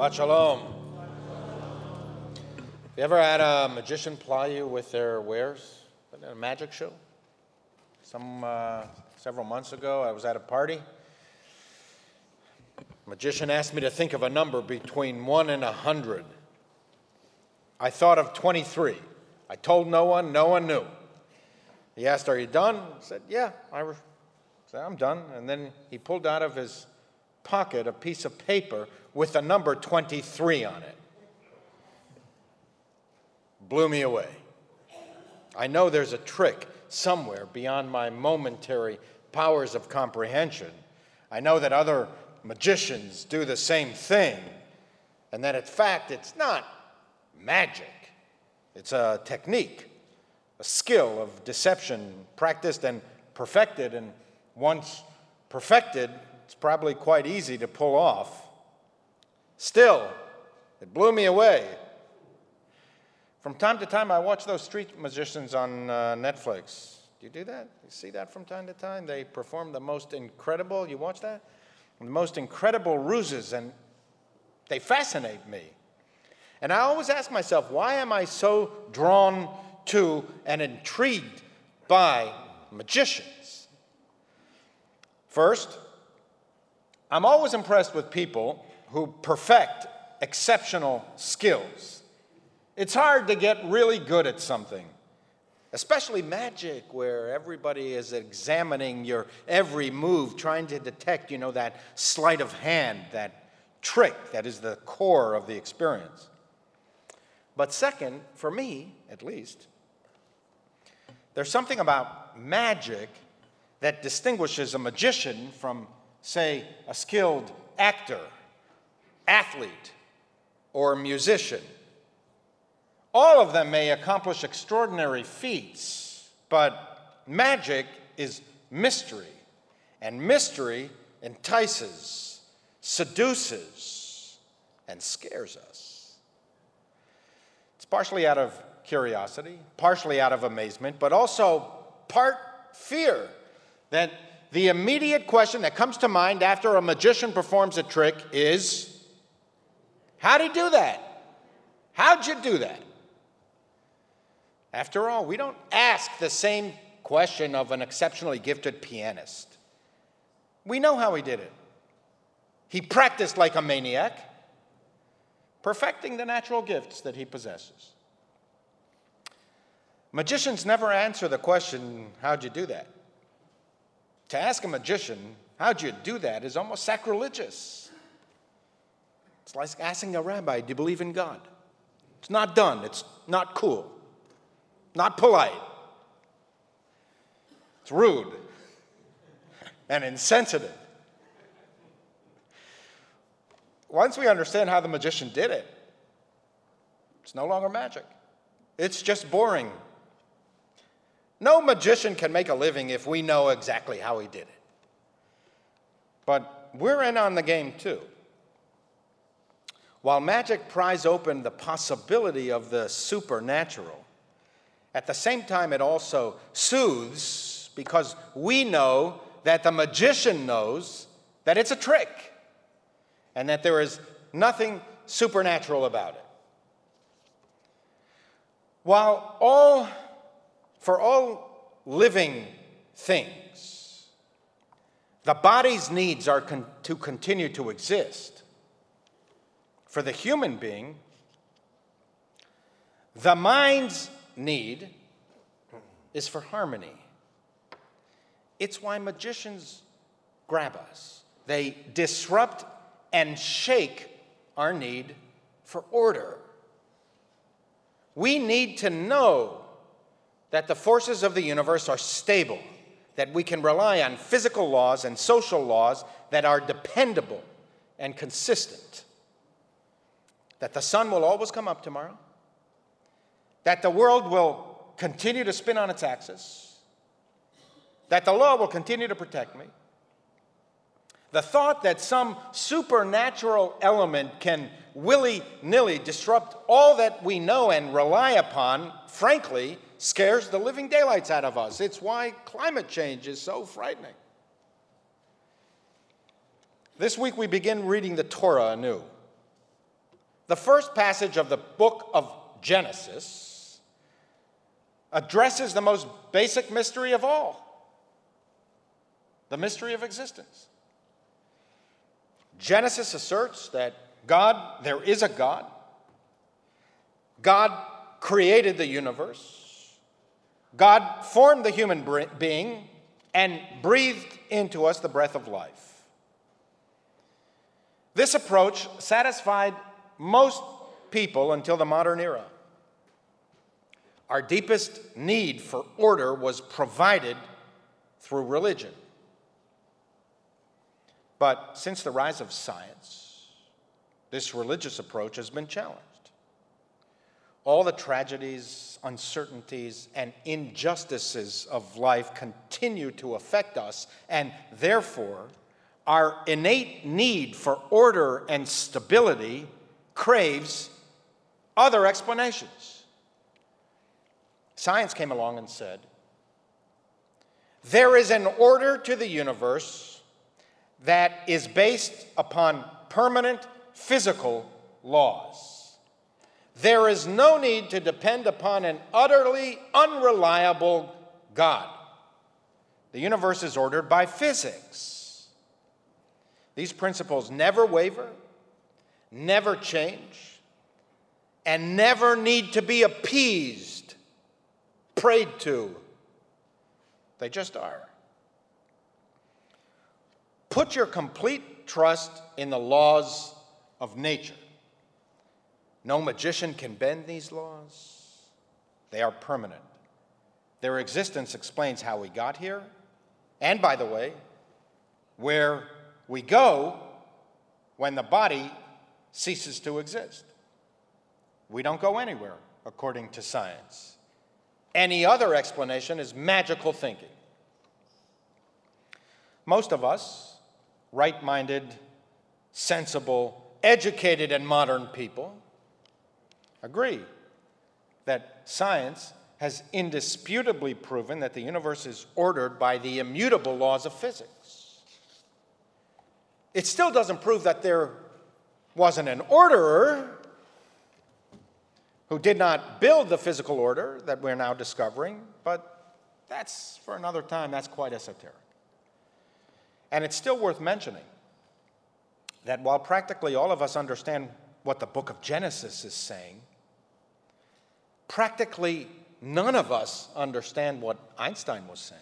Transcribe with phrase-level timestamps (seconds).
[0.00, 0.60] Shabbat shalom.
[2.96, 5.82] You ever had a magician ply you with their wares
[6.14, 6.90] at a magic show?
[8.02, 8.84] Some uh,
[9.18, 10.80] several months ago, I was at a party.
[13.06, 16.24] magician asked me to think of a number between one and a hundred.
[17.78, 18.96] I thought of 23.
[19.50, 20.86] I told no one, no one knew.
[21.94, 22.76] He asked, Are you done?
[22.76, 23.82] I said, Yeah, I
[24.80, 25.24] I'm done.
[25.36, 26.86] And then he pulled out of his
[27.44, 30.96] pocket a piece of paper with the number 23 on it.
[33.68, 34.28] Blew me away.
[35.56, 38.98] I know there's a trick somewhere beyond my momentary
[39.32, 40.70] powers of comprehension.
[41.30, 42.08] I know that other
[42.42, 44.38] magicians do the same thing,
[45.32, 46.64] and that in fact it's not
[47.38, 47.92] magic,
[48.74, 49.86] it's a technique,
[50.58, 53.00] a skill of deception practiced and
[53.34, 54.12] perfected, and
[54.54, 55.02] once
[55.48, 56.10] perfected,
[56.50, 58.48] it's probably quite easy to pull off.
[59.56, 60.10] Still,
[60.80, 61.64] it blew me away.
[63.38, 66.96] From time to time, I watch those street magicians on uh, Netflix.
[67.20, 67.68] Do you do that?
[67.84, 69.06] You see that from time to time?
[69.06, 71.40] They perform the most incredible, you watch that?
[72.00, 73.72] The most incredible ruses, and
[74.68, 75.62] they fascinate me.
[76.60, 79.48] And I always ask myself, why am I so drawn
[79.84, 81.42] to and intrigued
[81.86, 82.32] by
[82.72, 83.68] magicians?
[85.28, 85.78] First,
[87.10, 89.86] I'm always impressed with people who perfect
[90.20, 92.02] exceptional skills.
[92.76, 94.86] It's hard to get really good at something,
[95.72, 101.80] especially magic, where everybody is examining your every move, trying to detect, you know, that
[101.94, 103.50] sleight of hand, that
[103.82, 106.28] trick that is the core of the experience.
[107.56, 109.66] But second, for me at least,
[111.34, 113.08] there's something about magic
[113.80, 115.86] that distinguishes a magician from
[116.22, 118.20] say, a skilled actor,
[119.26, 119.92] athlete,
[120.72, 121.62] or musician.
[123.12, 129.26] All of them may accomplish extraordinary feats, but magic is mystery,
[130.00, 130.90] and mystery
[131.22, 132.40] entices,
[132.80, 134.38] seduces,
[134.88, 136.16] and scares us.
[137.76, 138.52] It's partially out of
[138.84, 141.72] curiosity, partially out of amazement, but also
[142.08, 142.36] part
[142.72, 143.28] fear
[143.90, 144.10] that
[144.52, 148.96] the immediate question that comes to mind after a magician performs a trick is
[150.18, 151.22] How'd he do that?
[151.94, 152.80] How'd you do that?
[154.72, 159.56] After all, we don't ask the same question of an exceptionally gifted pianist.
[160.64, 161.52] We know how he did it.
[162.68, 164.18] He practiced like a maniac,
[165.62, 167.92] perfecting the natural gifts that he possesses.
[170.12, 172.86] Magicians never answer the question, How'd you do that?
[174.30, 175.18] To ask a magician,
[175.58, 177.90] how'd you do that, is almost sacrilegious.
[179.42, 181.40] It's like asking a rabbi, do you believe in God?
[182.20, 183.90] It's not done, it's not cool,
[184.94, 185.50] not polite.
[187.82, 188.32] It's rude
[189.88, 190.72] and insensitive.
[193.88, 195.66] Once we understand how the magician did it,
[197.24, 198.04] it's no longer magic.
[198.78, 199.72] It's just boring
[201.40, 204.48] no magician can make a living if we know exactly how he did it.
[206.26, 208.00] But we're in on the game too.
[210.02, 214.04] While magic pries open the possibility of the supernatural,
[214.94, 221.06] at the same time it also soothes because we know that the magician knows
[221.44, 222.08] that it's a trick
[223.34, 224.00] and that there is
[224.32, 226.24] nothing supernatural about it.
[228.82, 229.88] While all
[230.80, 232.46] for all living
[232.96, 234.06] things,
[235.24, 238.42] the body's needs are con- to continue to exist.
[239.86, 240.96] For the human being,
[243.14, 244.88] the mind's need
[246.14, 246.94] is for harmony.
[248.58, 249.82] It's why magicians
[250.46, 251.22] grab us.
[251.46, 252.64] They disrupt
[253.12, 254.08] and shake
[254.56, 255.14] our need
[255.64, 256.36] for order.
[258.14, 259.59] We need to know
[260.50, 262.58] that the forces of the universe are stable,
[263.16, 267.42] that we can rely on physical laws and social laws that are dependable
[267.98, 269.04] and consistent,
[270.58, 272.16] that the sun will always come up tomorrow,
[273.64, 274.66] that the world will
[274.96, 276.78] continue to spin on its axis,
[278.08, 279.66] that the law will continue to protect me.
[281.32, 287.94] The thought that some supernatural element can willy nilly disrupt all that we know and
[287.94, 291.78] rely upon, frankly, scares the living daylights out of us.
[291.78, 294.14] It's why climate change is so frightening.
[296.98, 299.02] This week we begin reading the Torah anew.
[300.46, 303.78] the first passage of the book of Genesis
[305.12, 307.66] addresses the most basic mystery of all
[309.50, 310.66] the mystery of existence.
[312.58, 313.94] Genesis asserts that
[314.26, 315.66] God, there is a God.
[317.42, 317.70] God
[318.20, 319.59] created the universe.
[320.76, 322.06] God formed the human
[322.38, 322.88] being
[323.34, 326.02] and breathed into us the breath of life.
[328.14, 329.74] This approach satisfied
[330.18, 330.62] most
[331.10, 332.44] people until the modern era.
[334.28, 337.36] Our deepest need for order was provided
[338.20, 338.92] through religion.
[341.38, 343.48] But since the rise of science,
[344.30, 346.09] this religious approach has been challenged.
[347.64, 355.48] All the tragedies, uncertainties, and injustices of life continue to affect us, and therefore,
[356.06, 359.66] our innate need for order and stability
[360.14, 360.90] craves
[361.76, 363.04] other explanations.
[364.76, 366.00] Science came along and said,
[367.90, 370.22] There is an order to the universe
[371.04, 373.60] that is based upon permanent
[373.92, 374.70] physical
[375.02, 375.79] laws.
[376.82, 381.14] There is no need to depend upon an utterly unreliable
[381.54, 381.88] God.
[383.12, 385.48] The universe is ordered by physics.
[386.76, 388.28] These principles never waver,
[389.30, 390.60] never change,
[391.66, 394.14] and never need to be appeased,
[395.14, 395.94] prayed to.
[397.38, 398.08] They just are.
[400.68, 403.54] Put your complete trust in the laws
[404.00, 404.54] of nature.
[406.04, 408.36] No magician can bend these laws,
[409.10, 409.82] they are permanent.
[410.80, 412.82] Their existence explains how we got here,
[413.60, 414.32] and by the way,
[415.36, 415.88] where
[416.26, 416.98] we go
[417.96, 418.70] when the body
[419.32, 420.44] ceases to exist.
[421.68, 422.56] We don't go anywhere,
[422.86, 424.16] according to science.
[424.94, 427.28] Any other explanation is magical thinking.
[429.66, 430.56] Most of us,
[431.12, 431.94] right minded,
[432.72, 435.56] sensible, educated, and modern people,
[436.82, 437.20] agree
[438.24, 444.12] that science has indisputably proven that the universe is ordered by the immutable laws of
[444.12, 444.98] physics.
[446.72, 448.10] It still doesn't prove that there
[448.94, 450.38] wasn't an orderer
[452.28, 456.14] who did not build the physical order that we're now discovering, but
[456.48, 458.54] that's for another time, that's quite esoteric.
[460.12, 461.24] And it's still worth mentioning
[462.64, 464.48] that while practically all of us understand
[464.84, 466.60] what the book of Genesis is saying,
[468.30, 469.08] practically
[469.42, 472.20] none of us understand what Einstein was saying.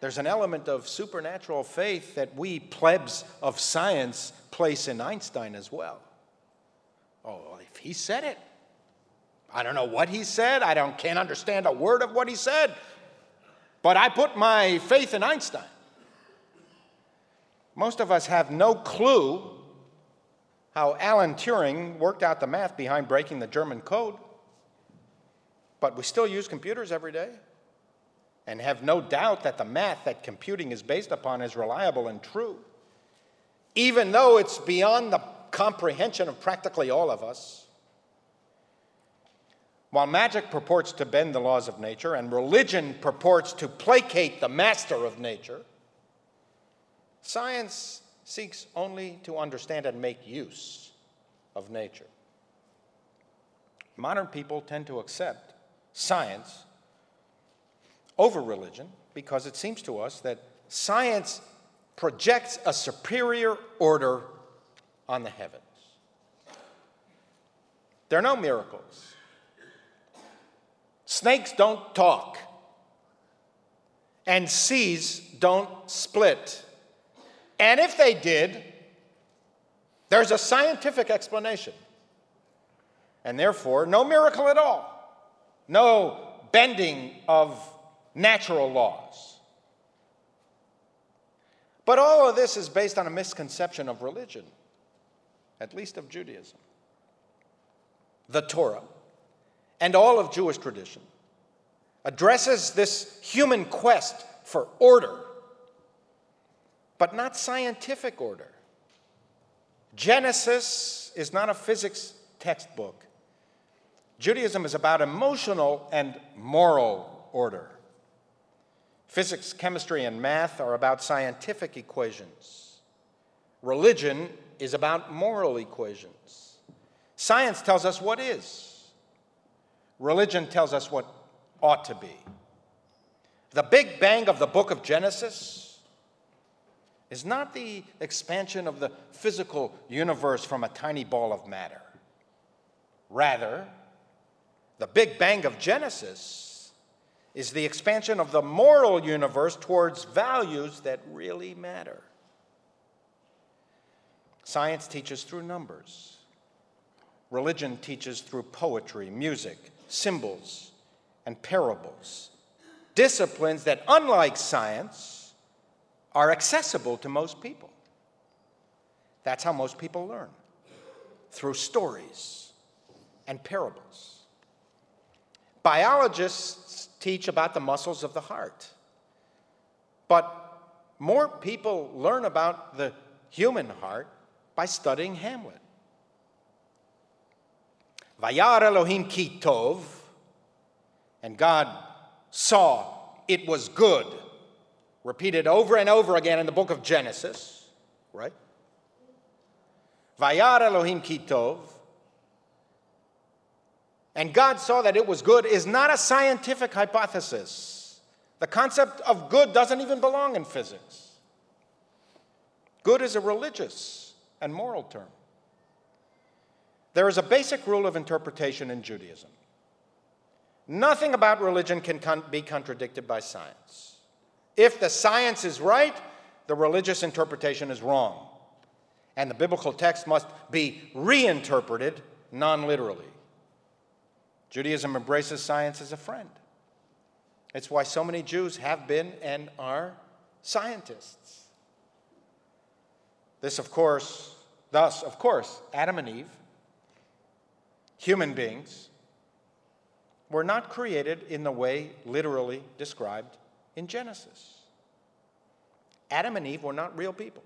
[0.00, 5.72] There's an element of supernatural faith that we plebs of science place in Einstein as
[5.72, 6.00] well.
[7.24, 8.38] Oh, if he said it,
[9.52, 10.62] I don't know what he said.
[10.62, 12.72] I don't, can't understand a word of what he said.
[13.82, 15.64] But I put my faith in Einstein.
[17.74, 19.51] Most of us have no clue
[20.74, 24.14] how Alan Turing worked out the math behind breaking the German code.
[25.80, 27.30] But we still use computers every day
[28.46, 32.22] and have no doubt that the math that computing is based upon is reliable and
[32.22, 32.58] true,
[33.74, 37.66] even though it's beyond the comprehension of practically all of us.
[39.90, 44.48] While magic purports to bend the laws of nature and religion purports to placate the
[44.48, 45.60] master of nature,
[47.22, 48.01] Science
[48.32, 50.92] seeks only to understand and make use
[51.54, 52.06] of nature.
[53.98, 55.52] Modern people tend to accept
[55.92, 56.64] science
[58.16, 61.42] over religion because it seems to us that science
[61.94, 64.22] projects a superior order
[65.10, 65.62] on the heavens.
[68.08, 69.14] There are no miracles.
[71.04, 72.38] Snakes don't talk,
[74.26, 76.64] and seas don't split.
[77.62, 78.60] And if they did,
[80.08, 81.72] there's a scientific explanation.
[83.24, 85.24] And therefore, no miracle at all,
[85.68, 87.56] no bending of
[88.16, 89.38] natural laws.
[91.84, 94.42] But all of this is based on a misconception of religion,
[95.60, 96.58] at least of Judaism.
[98.28, 98.82] The Torah
[99.80, 101.02] and all of Jewish tradition
[102.04, 105.16] addresses this human quest for order
[107.02, 108.46] but not scientific order.
[109.96, 113.04] Genesis is not a physics textbook.
[114.20, 117.68] Judaism is about emotional and moral order.
[119.08, 122.82] Physics, chemistry, and math are about scientific equations.
[123.62, 124.28] Religion
[124.60, 126.58] is about moral equations.
[127.16, 128.92] Science tells us what is,
[129.98, 131.12] religion tells us what
[131.60, 132.16] ought to be.
[133.50, 135.71] The Big Bang of the book of Genesis
[137.12, 141.82] is not the expansion of the physical universe from a tiny ball of matter.
[143.10, 143.66] Rather,
[144.78, 146.72] the Big Bang of Genesis
[147.34, 152.00] is the expansion of the moral universe towards values that really matter.
[154.44, 156.16] Science teaches through numbers.
[157.30, 160.70] Religion teaches through poetry, music, symbols,
[161.26, 162.30] and parables.
[162.94, 165.21] Disciplines that, unlike science,
[166.14, 167.70] are accessible to most people.
[169.24, 170.28] That's how most people learn
[171.30, 172.52] through stories
[173.26, 174.20] and parables.
[175.62, 178.68] Biologists teach about the muscles of the heart,
[180.08, 180.60] but
[180.98, 182.92] more people learn about the
[183.30, 184.08] human heart
[184.54, 185.58] by studying Hamlet.
[188.22, 189.82] Vayar Elohim ki tov,
[191.22, 191.68] and God
[192.30, 194.06] saw it was good.
[195.04, 197.66] Repeated over and over again in the book of Genesis,
[198.12, 198.32] right?
[200.20, 201.58] Vayar Elohim Kitov.
[204.14, 208.00] and God saw that it was good is not a scientific hypothesis.
[208.38, 211.12] The concept of good doesn't even belong in physics.
[212.82, 215.08] Good is a religious and moral term.
[216.94, 219.30] There is a basic rule of interpretation in Judaism.
[220.68, 223.91] Nothing about religion can con- be contradicted by science.
[224.56, 225.96] If the science is right,
[226.46, 228.26] the religious interpretation is wrong.
[229.16, 233.04] And the biblical text must be reinterpreted non literally.
[234.50, 236.28] Judaism embraces science as a friend.
[237.54, 239.92] It's why so many Jews have been and are
[240.42, 241.44] scientists.
[243.40, 244.34] This, of course,
[244.70, 246.28] thus, of course, Adam and Eve,
[247.98, 248.88] human beings,
[250.30, 253.36] were not created in the way literally described
[253.76, 254.58] in Genesis.
[256.10, 257.42] Adam and Eve were not real people,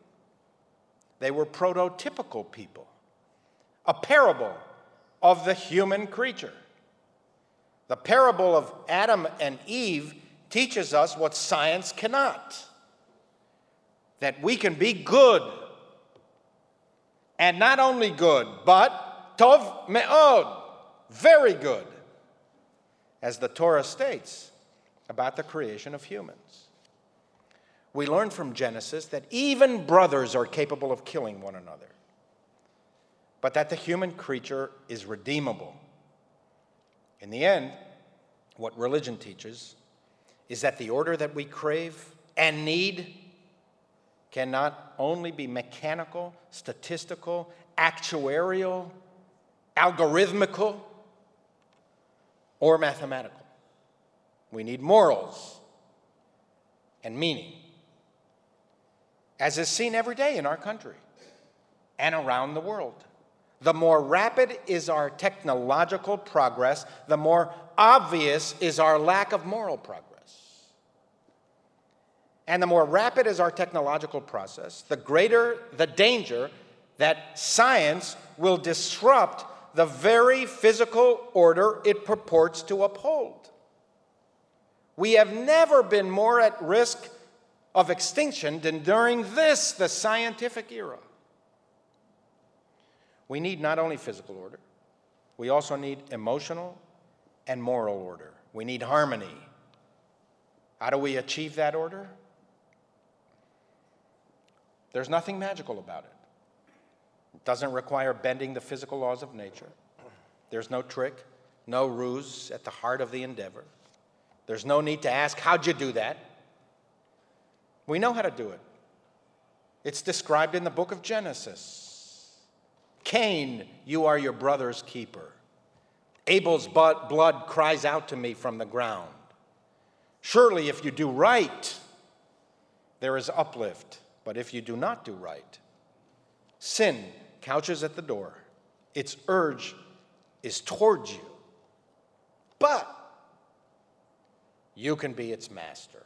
[1.18, 2.87] they were prototypical people,
[3.87, 4.54] a parable
[5.23, 6.52] of the human creature.
[7.88, 10.14] The parable of Adam and Eve
[10.50, 12.66] teaches us what science cannot
[14.21, 15.42] that we can be good.
[17.38, 20.62] And not only good, but tov me'od,
[21.11, 21.87] very good,
[23.21, 24.50] as the Torah states
[25.08, 26.68] about the creation of humans.
[27.92, 31.88] We learn from Genesis that even brothers are capable of killing one another,
[33.40, 35.75] but that the human creature is redeemable
[37.20, 37.72] in the end,
[38.56, 39.75] what religion teaches
[40.48, 43.14] is that the order that we crave and need
[44.30, 48.90] cannot only be mechanical, statistical, actuarial,
[49.76, 50.76] algorithmical,
[52.60, 53.46] or mathematical.
[54.53, 55.61] We need morals
[57.03, 57.53] and meaning,
[59.38, 60.97] as is seen every day in our country
[61.99, 63.05] and around the world.
[63.61, 69.79] The more rapid is our technological progress, the more obvious is our lack of moral
[69.79, 70.07] progress.
[72.47, 76.50] And the more rapid is our technological process, the greater the danger
[76.99, 83.50] that science will disrupt the very physical order it purports to uphold.
[84.97, 87.09] We have never been more at risk
[87.75, 90.99] of extinction than during this, the scientific era.
[93.29, 94.59] We need not only physical order,
[95.37, 96.79] we also need emotional
[97.47, 98.33] and moral order.
[98.53, 99.37] We need harmony.
[100.81, 102.09] How do we achieve that order?
[104.93, 106.12] There's nothing magical about it.
[107.35, 109.69] It doesn't require bending the physical laws of nature.
[110.49, 111.25] There's no trick,
[111.67, 113.65] no ruse at the heart of the endeavor.
[114.47, 116.19] There's no need to ask, How'd you do that?
[117.87, 118.61] We know how to do it.
[119.85, 122.33] It's described in the book of Genesis.
[123.05, 125.33] Cain, you are your brother's keeper.
[126.26, 129.11] Abel's blood cries out to me from the ground.
[130.23, 131.79] Surely, if you do right,
[132.99, 134.00] there is uplift.
[134.25, 135.59] But if you do not do right,
[136.59, 137.05] sin
[137.41, 138.35] couches at the door.
[138.93, 139.76] Its urge
[140.43, 141.25] is towards you.
[142.59, 142.93] But
[144.76, 146.04] you can be its master.